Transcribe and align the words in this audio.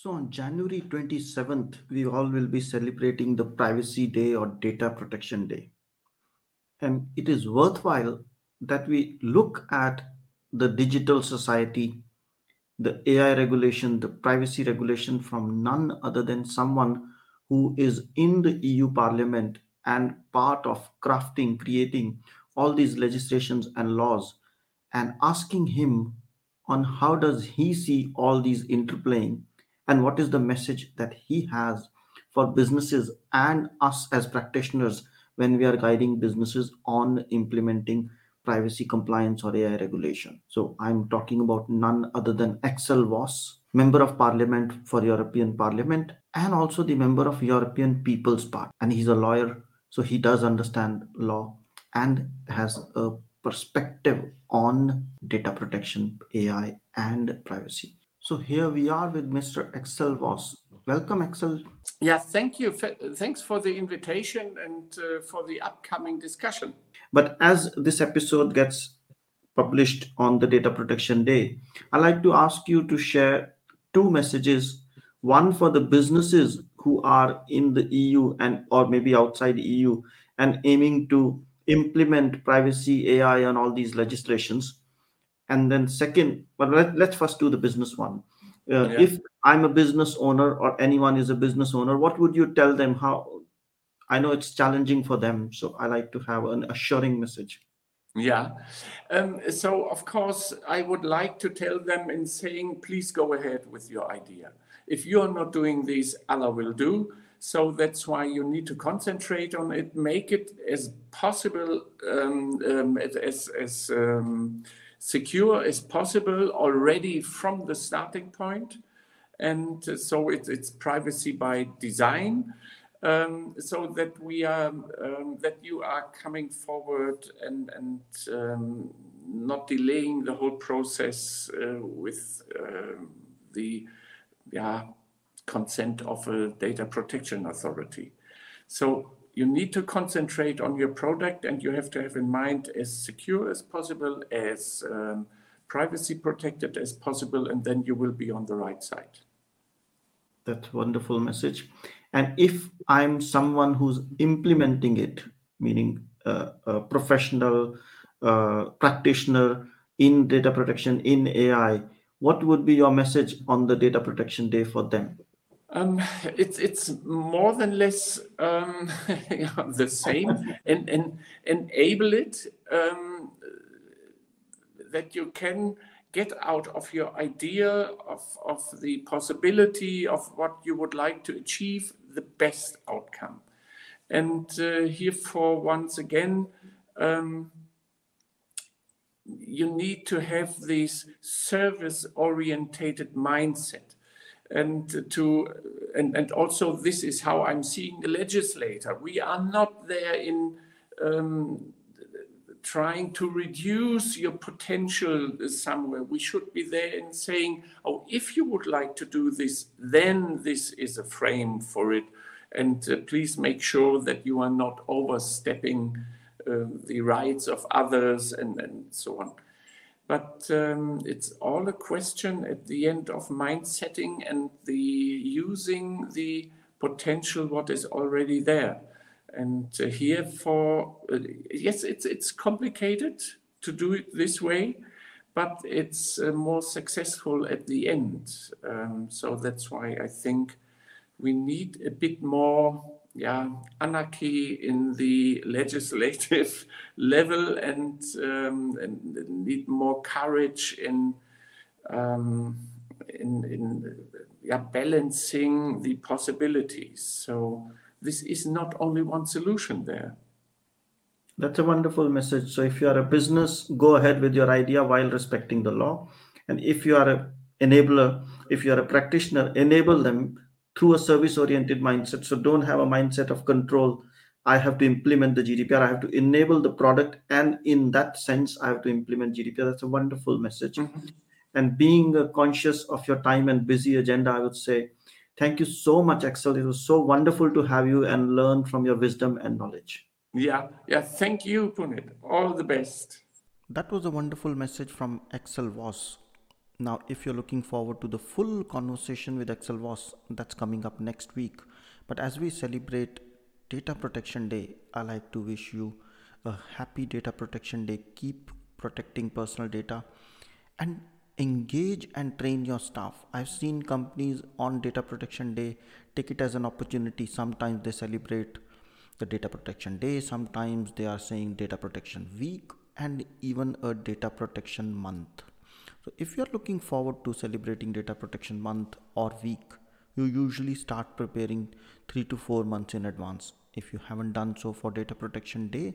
So 0.00 0.12
on 0.12 0.30
January 0.30 0.80
27th, 0.82 1.78
we 1.90 2.06
all 2.06 2.28
will 2.28 2.46
be 2.46 2.60
celebrating 2.60 3.34
the 3.34 3.44
Privacy 3.44 4.06
Day 4.06 4.32
or 4.36 4.46
Data 4.46 4.90
Protection 4.90 5.48
Day. 5.48 5.72
And 6.80 7.08
it 7.16 7.28
is 7.28 7.48
worthwhile 7.48 8.24
that 8.60 8.86
we 8.86 9.18
look 9.22 9.66
at 9.72 10.02
the 10.52 10.68
digital 10.68 11.20
society, 11.20 12.00
the 12.78 13.02
AI 13.10 13.34
regulation, 13.34 13.98
the 13.98 14.06
privacy 14.06 14.62
regulation 14.62 15.18
from 15.18 15.64
none 15.64 15.98
other 16.04 16.22
than 16.22 16.44
someone 16.44 17.12
who 17.48 17.74
is 17.76 18.06
in 18.14 18.42
the 18.42 18.56
EU 18.64 18.92
Parliament 18.92 19.58
and 19.84 20.14
part 20.32 20.64
of 20.64 20.88
crafting, 21.00 21.58
creating 21.58 22.22
all 22.54 22.72
these 22.72 22.98
legislations 22.98 23.66
and 23.74 23.96
laws, 23.96 24.38
and 24.94 25.14
asking 25.22 25.66
him 25.66 26.14
on 26.68 26.84
how 26.84 27.16
does 27.16 27.44
he 27.44 27.74
see 27.74 28.12
all 28.14 28.40
these 28.40 28.64
interplaying 28.68 29.42
and 29.88 30.04
what 30.04 30.20
is 30.20 30.30
the 30.30 30.38
message 30.38 30.92
that 30.96 31.14
he 31.14 31.46
has 31.46 31.88
for 32.32 32.46
businesses 32.46 33.10
and 33.32 33.68
us 33.80 34.06
as 34.12 34.26
practitioners 34.26 35.04
when 35.36 35.56
we 35.56 35.64
are 35.64 35.76
guiding 35.76 36.20
businesses 36.20 36.72
on 36.86 37.24
implementing 37.30 38.08
privacy 38.44 38.84
compliance 38.84 39.44
or 39.44 39.54
AI 39.54 39.76
regulation. 39.76 40.40
So 40.48 40.74
I'm 40.80 41.08
talking 41.08 41.40
about 41.40 41.68
none 41.68 42.10
other 42.14 42.32
than 42.32 42.58
Axel 42.62 43.06
Voss, 43.06 43.60
Member 43.74 44.02
of 44.02 44.16
Parliament 44.16 44.72
for 44.88 45.04
European 45.04 45.56
Parliament, 45.56 46.12
and 46.34 46.54
also 46.54 46.82
the 46.82 46.94
member 46.94 47.28
of 47.28 47.42
European 47.42 48.02
People's 48.02 48.46
Party. 48.46 48.70
And 48.80 48.92
he's 48.92 49.08
a 49.08 49.14
lawyer, 49.14 49.64
so 49.90 50.02
he 50.02 50.16
does 50.16 50.44
understand 50.44 51.02
law 51.14 51.58
and 51.94 52.30
has 52.48 52.78
a 52.96 53.10
perspective 53.42 54.24
on 54.50 55.08
data 55.26 55.52
protection, 55.52 56.18
AI, 56.34 56.76
and 56.96 57.38
privacy. 57.44 57.97
So 58.28 58.36
here 58.36 58.68
we 58.68 58.90
are 58.90 59.08
with 59.08 59.32
Mr. 59.32 59.74
Axel 59.74 60.14
Voss. 60.14 60.54
Welcome, 60.84 61.22
Axel. 61.22 61.62
Yeah, 62.02 62.18
thank 62.18 62.60
you. 62.60 62.72
Thanks 62.72 63.40
for 63.40 63.58
the 63.58 63.74
invitation 63.74 64.54
and 64.62 64.84
uh, 64.98 65.22
for 65.22 65.46
the 65.46 65.58
upcoming 65.62 66.18
discussion. 66.18 66.74
But 67.10 67.38
as 67.40 67.72
this 67.78 68.02
episode 68.02 68.52
gets 68.52 68.96
published 69.56 70.12
on 70.18 70.38
the 70.40 70.46
Data 70.46 70.70
Protection 70.70 71.24
Day, 71.24 71.56
I'd 71.90 72.02
like 72.02 72.22
to 72.22 72.34
ask 72.34 72.68
you 72.68 72.86
to 72.88 72.98
share 72.98 73.54
two 73.94 74.10
messages 74.10 74.82
one 75.22 75.50
for 75.50 75.70
the 75.70 75.80
businesses 75.80 76.60
who 76.76 77.00
are 77.04 77.40
in 77.48 77.72
the 77.72 77.86
EU 77.90 78.36
and 78.40 78.66
or 78.70 78.88
maybe 78.88 79.14
outside 79.14 79.56
the 79.56 79.62
EU 79.62 80.02
and 80.36 80.58
aiming 80.64 81.08
to 81.08 81.42
implement 81.66 82.44
privacy 82.44 83.08
AI 83.12 83.38
and 83.38 83.56
all 83.56 83.72
these 83.72 83.94
legislations 83.94 84.80
and 85.48 85.70
then 85.70 85.88
second 85.88 86.44
but 86.56 86.70
let, 86.70 86.96
let's 86.96 87.16
first 87.16 87.38
do 87.38 87.48
the 87.50 87.56
business 87.56 87.96
one. 87.96 88.22
Uh, 88.70 88.88
yeah. 88.90 89.00
if 89.00 89.18
i'm 89.44 89.64
a 89.64 89.68
business 89.68 90.14
owner 90.18 90.56
or 90.56 90.78
anyone 90.80 91.16
is 91.16 91.30
a 91.30 91.34
business 91.34 91.74
owner 91.74 91.96
what 91.96 92.18
would 92.18 92.34
you 92.36 92.52
tell 92.54 92.74
them? 92.74 92.94
How 92.94 93.40
i 94.08 94.18
know 94.18 94.32
it's 94.32 94.54
challenging 94.54 95.02
for 95.02 95.16
them 95.16 95.52
so 95.52 95.74
i 95.78 95.86
like 95.86 96.12
to 96.12 96.18
have 96.20 96.44
an 96.44 96.70
assuring 96.70 97.20
message. 97.20 97.60
Yeah. 98.16 98.50
Um, 99.10 99.40
so 99.50 99.88
of 99.88 100.04
course 100.04 100.52
i 100.66 100.82
would 100.82 101.04
like 101.04 101.38
to 101.40 101.48
tell 101.48 101.78
them 101.78 102.10
in 102.10 102.26
saying 102.26 102.80
please 102.82 103.12
go 103.12 103.34
ahead 103.34 103.64
with 103.70 103.90
your 103.90 104.10
idea. 104.12 104.52
If 104.86 105.06
you're 105.06 105.32
not 105.32 105.52
doing 105.52 105.84
this 105.84 106.16
allah 106.28 106.50
will 106.50 106.72
do. 106.72 107.12
So 107.40 107.70
that's 107.70 108.08
why 108.08 108.24
you 108.24 108.44
need 108.44 108.66
to 108.66 108.74
concentrate 108.74 109.54
on 109.54 109.72
it. 109.72 109.94
Make 109.94 110.32
it 110.32 110.50
as 110.68 110.92
possible 111.10 111.84
um, 112.10 112.60
um, 112.66 112.98
as, 112.98 113.48
as 113.48 113.90
um, 113.90 114.64
secure 114.98 115.62
as 115.62 115.80
possible 115.80 116.50
already 116.50 117.20
from 117.20 117.66
the 117.66 117.74
starting 117.74 118.30
point. 118.30 118.78
And 119.40 119.82
so 119.98 120.30
it, 120.30 120.48
it's 120.48 120.70
privacy 120.70 121.32
by 121.32 121.68
design. 121.80 122.54
Um, 123.00 123.54
so 123.60 123.86
that 123.94 124.18
we 124.20 124.44
are 124.44 124.70
um, 124.70 125.38
that 125.40 125.58
you 125.62 125.82
are 125.82 126.06
coming 126.20 126.48
forward 126.48 127.24
and 127.40 127.70
and 127.76 128.00
um, 128.32 128.92
not 129.24 129.68
delaying 129.68 130.24
the 130.24 130.34
whole 130.34 130.56
process 130.56 131.48
uh, 131.54 131.76
with 131.80 132.42
uh, 132.58 132.96
the 133.52 133.86
yeah 134.50 134.82
consent 135.46 136.02
of 136.02 136.26
a 136.26 136.48
data 136.48 136.84
protection 136.84 137.46
authority. 137.46 138.12
So 138.66 139.12
you 139.38 139.46
need 139.46 139.72
to 139.72 139.84
concentrate 139.84 140.60
on 140.60 140.74
your 140.74 140.88
product 140.88 141.44
and 141.44 141.62
you 141.62 141.70
have 141.70 141.88
to 141.88 142.02
have 142.02 142.16
in 142.16 142.28
mind 142.28 142.70
as 142.74 142.90
secure 142.92 143.48
as 143.48 143.62
possible, 143.62 144.20
as 144.32 144.82
um, 144.90 145.28
privacy 145.68 146.16
protected 146.16 146.76
as 146.76 146.92
possible, 146.92 147.48
and 147.48 147.62
then 147.62 147.84
you 147.86 147.94
will 147.94 148.10
be 148.10 148.32
on 148.32 148.46
the 148.46 148.56
right 148.56 148.82
side. 148.82 149.14
That's 150.44 150.72
wonderful 150.72 151.20
message. 151.20 151.68
And 152.12 152.34
if 152.36 152.68
I'm 152.88 153.20
someone 153.20 153.74
who's 153.74 154.00
implementing 154.18 154.96
it, 154.96 155.22
meaning 155.60 156.08
uh, 156.26 156.50
a 156.66 156.80
professional 156.80 157.76
uh, 158.20 158.64
practitioner 158.80 159.68
in 159.98 160.26
data 160.26 160.50
protection 160.50 160.98
in 161.02 161.28
AI, 161.28 161.82
what 162.18 162.42
would 162.42 162.66
be 162.66 162.74
your 162.74 162.90
message 162.90 163.36
on 163.46 163.68
the 163.68 163.76
data 163.76 164.00
protection 164.00 164.50
day 164.50 164.64
for 164.64 164.82
them? 164.82 165.20
Um, 165.70 166.02
it's 166.24 166.58
it's 166.58 166.88
more 167.04 167.52
than 167.54 167.76
less 167.76 168.18
um, 168.38 168.90
the 169.76 169.88
same, 169.88 170.30
and, 170.64 170.88
and 170.88 171.18
enable 171.44 172.14
it 172.14 172.46
um, 172.72 173.32
that 174.90 175.14
you 175.14 175.26
can 175.26 175.76
get 176.12 176.32
out 176.42 176.68
of 176.68 176.92
your 176.94 177.14
idea 177.16 177.68
of, 177.68 178.38
of 178.44 178.80
the 178.80 178.98
possibility 178.98 180.06
of 180.06 180.26
what 180.36 180.56
you 180.64 180.74
would 180.74 180.94
like 180.94 181.22
to 181.24 181.36
achieve 181.36 181.92
the 182.14 182.22
best 182.22 182.76
outcome. 182.88 183.42
And 184.08 184.48
uh, 184.58 184.80
here 184.86 185.12
for 185.12 185.60
once 185.60 185.98
again, 185.98 186.46
um, 186.96 187.52
you 189.26 189.70
need 189.70 190.06
to 190.06 190.20
have 190.20 190.58
this 190.60 191.04
service 191.20 192.06
orientated 192.14 193.14
mindset 193.14 193.94
and 194.50 195.10
to 195.10 195.48
and, 195.94 196.16
and 196.16 196.30
also 196.32 196.76
this 196.76 197.02
is 197.02 197.20
how 197.20 197.42
I'm 197.44 197.62
seeing 197.62 198.00
the 198.00 198.08
legislator. 198.08 198.94
We 198.94 199.20
are 199.20 199.42
not 199.42 199.88
there 199.88 200.14
in 200.14 200.56
um, 201.02 201.72
trying 202.62 203.12
to 203.12 203.30
reduce 203.30 204.16
your 204.16 204.32
potential 204.32 205.32
somewhere. 205.48 206.02
We 206.02 206.18
should 206.18 206.52
be 206.52 206.68
there 206.68 206.98
in 206.98 207.12
saying, 207.12 207.64
oh, 207.84 208.04
if 208.08 208.36
you 208.36 208.44
would 208.44 208.66
like 208.66 208.96
to 208.96 209.06
do 209.06 209.30
this, 209.30 209.66
then 209.78 210.42
this 210.42 210.72
is 210.72 210.98
a 210.98 211.04
frame 211.04 211.60
for 211.60 211.92
it. 211.92 212.04
And 212.52 212.86
uh, 212.88 212.96
please 213.06 213.38
make 213.38 213.62
sure 213.62 214.00
that 214.02 214.26
you 214.26 214.40
are 214.40 214.50
not 214.50 214.84
overstepping 214.88 215.96
uh, 216.46 216.64
the 216.86 217.00
rights 217.00 217.46
of 217.46 217.66
others 217.70 218.32
and, 218.32 218.60
and 218.60 218.86
so 218.90 219.20
on 219.20 219.32
but 220.08 220.50
um, 220.50 221.02
it's 221.04 221.32
all 221.32 221.68
a 221.68 221.72
question 221.72 222.44
at 222.46 222.66
the 222.66 222.88
end 222.88 223.10
of 223.10 223.30
mind 223.30 223.68
setting 223.68 224.24
and 224.26 224.50
the 224.64 224.74
using 224.74 226.08
the 226.14 226.50
potential 226.80 227.46
what 227.46 227.68
is 227.70 227.84
already 227.84 228.40
there. 228.40 228.80
And 229.34 229.68
uh, 229.78 229.86
here 229.86 230.24
for 230.24 230.96
uh, 231.12 231.18
yes 231.52 231.84
it's 231.84 232.06
it's 232.06 232.32
complicated 232.32 233.20
to 233.60 233.70
do 233.70 233.92
it 233.92 234.06
this 234.14 234.40
way 234.40 234.78
but 235.34 235.60
it's 235.64 236.18
uh, 236.18 236.32
more 236.32 236.62
successful 236.62 237.46
at 237.46 237.66
the 237.66 237.88
end. 237.88 238.34
Um, 238.64 239.06
so 239.10 239.36
that's 239.36 239.70
why 239.70 239.96
i 240.02 240.08
think 240.08 240.56
we 241.18 241.32
need 241.32 241.80
a 241.86 241.90
bit 241.90 242.22
more 242.22 242.97
yeah, 243.18 243.50
anarchy 243.80 244.54
in 244.54 244.94
the 244.94 245.42
legislative 245.44 246.64
level 246.96 247.58
and, 247.58 248.00
um, 248.22 248.78
and 248.80 249.44
need 249.44 249.66
more 249.66 250.00
courage 250.02 250.76
in, 250.78 251.14
um, 251.90 252.56
in, 253.08 253.44
in 253.44 254.06
yeah, 254.40 254.58
balancing 254.58 255.82
the 255.82 255.94
possibilities. 255.96 257.02
So 257.02 257.72
this 258.00 258.22
is 258.22 258.46
not 258.46 258.76
only 258.78 259.02
one 259.02 259.26
solution 259.26 259.84
there. 259.84 260.16
That's 261.36 261.58
a 261.58 261.64
wonderful 261.64 262.08
message. 262.08 262.54
So 262.54 262.62
if 262.62 262.80
you 262.80 262.88
are 262.88 262.98
a 262.98 263.04
business, 263.04 263.68
go 263.76 263.96
ahead 263.96 264.20
with 264.20 264.34
your 264.34 264.50
idea 264.50 264.84
while 264.84 265.10
respecting 265.10 265.64
the 265.64 265.72
law. 265.72 266.08
And 266.46 266.60
if 266.60 266.86
you 266.86 266.96
are 266.96 267.08
an 267.08 267.32
enabler, 267.60 268.24
if 268.48 268.64
you 268.64 268.72
are 268.72 268.78
a 268.78 268.86
practitioner, 268.86 269.52
enable 269.56 270.02
them 270.02 270.47
through 270.78 270.94
a 270.94 270.98
service 270.98 271.36
oriented 271.36 271.80
mindset. 271.82 272.24
So 272.24 272.36
don't 272.36 272.62
have 272.62 272.78
a 272.78 272.86
mindset 272.86 273.30
of 273.30 273.44
control. 273.44 274.04
I 274.46 274.58
have 274.58 274.78
to 274.78 274.86
implement 274.86 275.34
the 275.34 275.42
GDPR. 275.42 275.82
I 275.82 275.88
have 275.88 276.00
to 276.00 276.08
enable 276.08 276.60
the 276.60 276.70
product. 276.70 277.16
And 277.30 277.58
in 277.64 277.90
that 277.90 278.18
sense, 278.18 278.56
I 278.60 278.68
have 278.68 278.82
to 278.82 278.88
implement 278.88 279.36
GDPR. 279.36 279.70
That's 279.70 279.82
a 279.82 279.88
wonderful 279.88 280.38
message. 280.38 280.76
Mm-hmm. 280.76 281.06
And 281.54 281.76
being 281.76 282.16
uh, 282.16 282.28
conscious 282.28 282.84
of 282.84 283.06
your 283.08 283.20
time 283.22 283.48
and 283.48 283.66
busy 283.66 283.96
agenda, 283.96 284.30
I 284.30 284.38
would 284.38 284.56
say, 284.56 284.90
thank 285.36 285.58
you 285.58 285.66
so 285.66 286.02
much, 286.02 286.22
Axel. 286.22 286.56
It 286.56 286.62
was 286.62 286.80
so 286.80 287.00
wonderful 287.00 287.50
to 287.50 287.62
have 287.62 287.88
you 287.88 288.06
and 288.06 288.36
learn 288.36 288.64
from 288.64 288.86
your 288.86 288.96
wisdom 288.96 289.38
and 289.38 289.58
knowledge. 289.58 290.06
Yeah, 290.32 290.68
yeah. 290.86 291.00
Thank 291.00 291.44
you, 291.44 291.72
Punit. 291.76 292.10
All 292.22 292.54
the 292.54 292.64
best. 292.64 293.18
That 293.68 293.90
was 293.90 294.04
a 294.04 294.10
wonderful 294.10 294.54
message 294.54 294.90
from 294.90 295.22
Axel 295.32 295.68
Voss. 295.70 296.18
Now, 296.80 297.00
if 297.08 297.26
you're 297.26 297.34
looking 297.34 297.60
forward 297.60 298.00
to 298.02 298.06
the 298.06 298.20
full 298.20 298.62
conversation 298.62 299.36
with 299.36 299.50
Axel 299.50 299.78
Voss, 299.78 300.14
that's 300.30 300.54
coming 300.54 300.86
up 300.86 301.00
next 301.00 301.34
week. 301.34 301.60
But 302.06 302.20
as 302.20 302.38
we 302.38 302.50
celebrate 302.50 303.18
Data 303.68 303.96
Protection 303.96 304.48
Day, 304.48 304.76
I 304.94 305.02
like 305.02 305.32
to 305.32 305.40
wish 305.40 305.72
you 305.72 305.94
a 306.44 306.54
happy 306.76 307.04
Data 307.04 307.32
Protection 307.32 307.84
Day. 307.84 307.98
Keep 308.14 308.52
protecting 308.76 309.28
personal 309.28 309.68
data 309.68 310.04
and 310.78 311.00
engage 311.36 312.06
and 312.14 312.38
train 312.38 312.64
your 312.64 312.78
staff. 312.78 313.26
I've 313.34 313.48
seen 313.48 313.82
companies 313.82 314.42
on 314.56 314.80
Data 314.80 315.02
Protection 315.02 315.56
Day 315.56 315.78
take 316.14 316.30
it 316.30 316.40
as 316.40 316.54
an 316.54 316.64
opportunity. 316.64 317.26
Sometimes 317.26 317.82
they 317.82 317.90
celebrate 317.90 318.56
the 319.18 319.26
Data 319.26 319.48
Protection 319.48 319.98
Day, 319.98 320.20
sometimes 320.20 320.92
they 320.94 321.06
are 321.06 321.18
saying 321.18 321.54
Data 321.54 321.76
Protection 321.76 322.30
Week, 322.38 322.70
and 322.96 323.24
even 323.40 323.76
a 323.82 323.94
Data 323.94 324.30
Protection 324.30 324.94
Month. 324.94 325.42
So, 326.04 326.12
if 326.16 326.36
you're 326.36 326.52
looking 326.52 326.78
forward 326.78 327.24
to 327.24 327.32
celebrating 327.32 327.92
Data 327.92 328.14
Protection 328.14 328.60
Month 328.60 328.96
or 329.14 329.32
Week, 329.42 329.72
you 330.16 330.24
usually 330.24 330.74
start 330.74 331.16
preparing 331.16 331.68
three 332.08 332.24
to 332.24 332.36
four 332.36 332.64
months 332.64 332.94
in 332.94 333.06
advance. 333.06 333.52
If 333.74 333.92
you 333.92 334.00
haven't 334.08 334.32
done 334.32 334.56
so 334.56 334.72
for 334.72 334.90
Data 334.90 335.14
Protection 335.14 335.68
Day, 335.68 335.94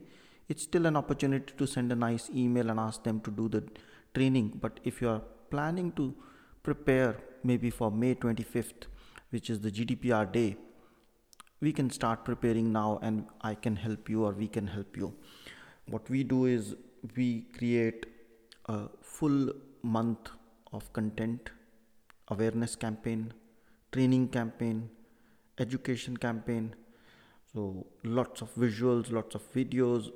it's 0.50 0.64
still 0.64 0.86
an 0.86 0.96
opportunity 0.96 1.54
to 1.58 1.66
send 1.66 1.92
a 1.92 1.96
nice 1.96 2.30
email 2.30 2.70
and 2.70 2.80
ask 2.80 3.04
them 3.04 3.22
to 3.22 3.32
do 3.32 3.48
the 3.50 3.64
training. 4.14 4.60
But 4.62 4.80
if 4.84 5.02
you 5.02 5.10
are 5.10 5.22
planning 5.50 5.92
to 5.94 6.14
prepare 6.64 7.18
maybe 7.44 7.70
for 7.70 7.92
May 7.92 8.16
25th, 8.16 8.88
which 9.30 9.50
is 9.50 9.62
the 9.62 9.72
GDPR 9.72 10.32
day, 10.32 10.58
we 11.60 11.72
can 11.72 11.90
start 11.90 12.26
preparing 12.26 12.72
now 12.72 13.00
and 13.02 13.26
I 13.42 13.56
can 13.56 13.76
help 13.78 14.10
you 14.10 14.26
or 14.26 14.32
we 14.32 14.48
can 14.48 14.68
help 14.68 14.98
you. 14.98 15.14
What 15.88 16.10
we 16.10 16.24
do 16.24 16.46
is 16.46 16.76
we 17.16 17.48
create 17.58 18.06
a 18.66 18.90
full 19.02 19.52
month 19.84 20.32
of 20.72 20.92
content, 20.94 21.50
awareness 22.30 22.76
campaign, 22.76 23.34
training 23.92 24.30
campaign, 24.30 24.90
education 25.60 26.18
campaign. 26.18 26.74
So, 27.54 27.86
lots 28.04 28.42
of 28.42 28.54
visuals, 28.56 29.12
lots 29.12 29.36
of 29.36 29.54
videos, 29.54 30.12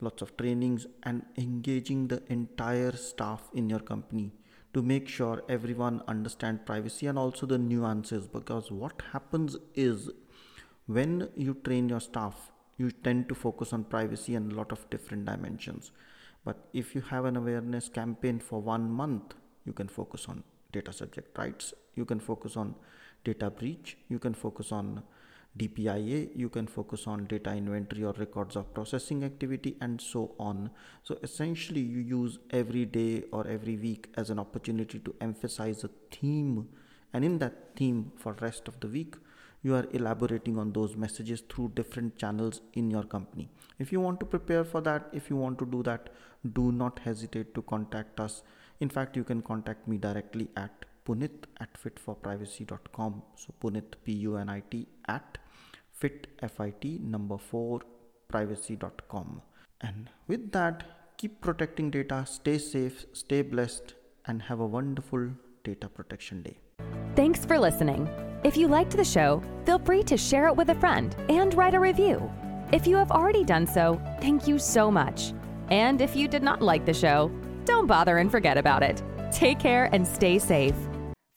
lots 0.00 0.22
of 0.22 0.36
trainings, 0.36 0.86
and 1.02 1.24
engaging 1.36 2.08
the 2.08 2.22
entire 2.28 2.92
staff 2.92 3.48
in 3.54 3.68
your 3.68 3.80
company 3.80 4.32
to 4.76 4.82
make 4.82 5.08
sure 5.08 5.42
everyone 5.48 6.02
understand 6.06 6.66
privacy 6.66 7.06
and 7.06 7.18
also 7.18 7.46
the 7.46 7.56
nuances 7.56 8.26
because 8.28 8.70
what 8.70 9.02
happens 9.12 9.56
is 9.74 10.10
when 10.86 11.30
you 11.34 11.54
train 11.64 11.88
your 11.88 12.00
staff 12.00 12.52
you 12.76 12.90
tend 12.90 13.26
to 13.26 13.34
focus 13.34 13.72
on 13.72 13.84
privacy 13.84 14.34
and 14.34 14.52
a 14.52 14.54
lot 14.54 14.70
of 14.70 14.88
different 14.90 15.24
dimensions 15.24 15.92
but 16.46 16.68
if 16.82 16.94
you 16.94 17.02
have 17.10 17.28
an 17.30 17.36
awareness 17.42 17.88
campaign 18.00 18.40
for 18.48 18.62
one 18.70 18.90
month 19.02 19.34
you 19.64 19.74
can 19.80 19.88
focus 19.98 20.26
on 20.32 20.42
data 20.78 20.92
subject 21.00 21.36
rights 21.42 21.74
you 21.94 22.06
can 22.12 22.20
focus 22.30 22.56
on 22.56 22.74
data 23.24 23.50
breach 23.60 23.96
you 24.08 24.18
can 24.26 24.34
focus 24.44 24.72
on 24.80 25.02
DPIA, 25.58 26.30
you 26.36 26.50
can 26.50 26.66
focus 26.66 27.06
on 27.06 27.24
data 27.26 27.50
inventory 27.50 28.04
or 28.04 28.12
records 28.18 28.56
of 28.56 28.74
processing 28.74 29.24
activity 29.24 29.76
and 29.80 30.00
so 30.00 30.34
on. 30.38 30.70
So 31.02 31.18
essentially 31.22 31.80
you 31.80 32.00
use 32.00 32.38
every 32.50 32.84
day 32.84 33.24
or 33.32 33.46
every 33.46 33.76
week 33.76 34.08
as 34.16 34.28
an 34.28 34.38
opportunity 34.38 34.98
to 34.98 35.14
emphasize 35.20 35.82
a 35.82 35.90
theme 36.10 36.68
and 37.12 37.24
in 37.24 37.38
that 37.38 37.74
theme 37.74 38.12
for 38.16 38.34
rest 38.40 38.68
of 38.68 38.78
the 38.80 38.88
week 38.88 39.16
you 39.66 39.74
are 39.78 39.86
elaborating 39.98 40.58
on 40.62 40.72
those 40.72 40.96
messages 41.04 41.42
through 41.52 41.68
different 41.74 42.16
channels 42.16 42.60
in 42.74 42.90
your 42.90 43.04
company. 43.14 43.48
If 43.78 43.92
you 43.92 44.00
want 44.00 44.20
to 44.20 44.26
prepare 44.26 44.64
for 44.64 44.80
that, 44.82 45.08
if 45.12 45.30
you 45.30 45.36
want 45.36 45.58
to 45.60 45.66
do 45.66 45.82
that, 45.84 46.10
do 46.58 46.72
not 46.72 47.00
hesitate 47.00 47.54
to 47.54 47.62
contact 47.62 48.20
us. 48.20 48.42
In 48.80 48.88
fact, 48.88 49.16
you 49.16 49.24
can 49.24 49.42
contact 49.42 49.88
me 49.88 49.96
directly 49.96 50.48
at 50.56 50.84
punit 51.06 51.48
at 51.60 51.80
fitforprivacy.com. 51.82 53.22
So 53.36 53.54
punit, 53.62 53.98
P-U-N-I-T 54.04 54.86
at 55.08 55.38
fit 55.90 56.26
fit 56.42 57.00
number 57.00 57.38
4 57.38 57.80
privacy.com 58.28 59.40
and 59.80 60.10
with 60.26 60.52
that 60.52 60.82
keep 61.16 61.40
protecting 61.40 61.90
data 61.90 62.24
stay 62.26 62.58
safe 62.58 63.06
stay 63.12 63.40
blessed 63.40 63.94
and 64.26 64.42
have 64.42 64.60
a 64.60 64.66
wonderful 64.66 65.28
data 65.64 65.88
protection 65.88 66.42
day 66.42 66.58
thanks 67.14 67.44
for 67.46 67.58
listening 67.58 68.08
if 68.44 68.56
you 68.56 68.68
liked 68.68 68.96
the 68.96 69.04
show 69.04 69.42
feel 69.66 69.78
free 69.80 70.02
to 70.04 70.16
share 70.16 70.46
it 70.46 70.56
with 70.56 70.70
a 70.70 70.74
friend 70.76 71.14
and 71.28 71.52
write 71.54 71.74
a 71.74 71.80
review. 71.80 72.30
If 72.72 72.86
you 72.86 72.96
have 72.96 73.10
already 73.10 73.44
done 73.44 73.66
so 73.66 74.00
thank 74.20 74.48
you 74.48 74.58
so 74.58 74.90
much. 74.90 75.34
And 75.68 76.00
if 76.00 76.16
you 76.16 76.28
did 76.28 76.42
not 76.42 76.62
like 76.62 76.86
the 76.86 76.94
show 76.94 77.30
don't 77.66 77.88
bother 77.88 78.18
and 78.18 78.30
forget 78.30 78.56
about 78.56 78.82
it. 78.82 79.02
Take 79.32 79.58
care 79.58 79.90
and 79.92 80.06
stay 80.06 80.38
safe. 80.38 80.76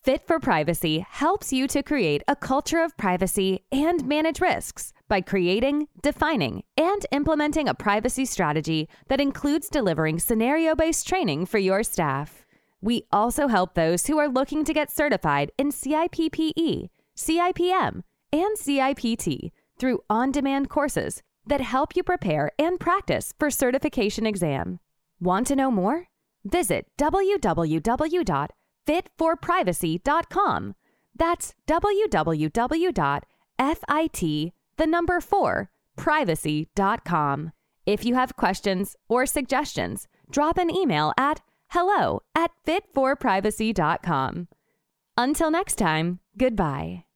Fit 0.03 0.25
for 0.25 0.39
Privacy 0.39 1.05
helps 1.09 1.51
you 1.51 1.67
to 1.67 1.83
create 1.83 2.23
a 2.27 2.35
culture 2.35 2.81
of 2.81 2.95
privacy 2.95 3.65
and 3.71 4.05
manage 4.05 4.39
risks 4.39 4.93
by 5.09 5.21
creating, 5.21 5.87
defining, 6.01 6.63
and 6.77 7.05
implementing 7.11 7.67
a 7.67 7.73
privacy 7.73 8.25
strategy 8.25 8.87
that 9.07 9.19
includes 9.19 9.69
delivering 9.69 10.19
scenario 10.19 10.75
based 10.75 11.07
training 11.07 11.47
for 11.47 11.57
your 11.57 11.83
staff. 11.83 12.45
We 12.79 13.03
also 13.11 13.47
help 13.47 13.73
those 13.73 14.05
who 14.05 14.17
are 14.19 14.29
looking 14.29 14.63
to 14.65 14.73
get 14.73 14.91
certified 14.91 15.51
in 15.57 15.71
CIPP/E, 15.71 16.89
CIPM, 17.17 18.03
and 18.31 18.57
CIPT 18.57 19.51
through 19.79 19.99
on 20.09 20.31
demand 20.31 20.69
courses 20.69 21.21
that 21.45 21.61
help 21.61 21.95
you 21.95 22.03
prepare 22.03 22.51
and 22.59 22.79
practice 22.79 23.33
for 23.39 23.49
certification 23.49 24.25
exam. 24.25 24.79
Want 25.19 25.47
to 25.47 25.55
know 25.55 25.71
more? 25.71 26.07
Visit 26.43 26.87
www 26.97 28.49
fitforprivacy.com. 28.89 30.75
That's 31.15 31.53
www.fit 31.67 32.93
the 34.77 34.87
number 34.87 35.21
4 35.21 35.69
privacy.com. 35.97 37.51
If 37.85 38.05
you 38.05 38.15
have 38.15 38.35
questions 38.37 38.95
or 39.09 39.25
suggestions, 39.25 40.07
drop 40.31 40.57
an 40.57 40.73
email 40.73 41.11
at 41.17 41.41
hello 41.69 42.21
at 42.33 42.51
fitforprivacy.com. 42.65 44.47
Until 45.17 45.51
next 45.51 45.75
time, 45.75 46.19
goodbye. 46.37 47.08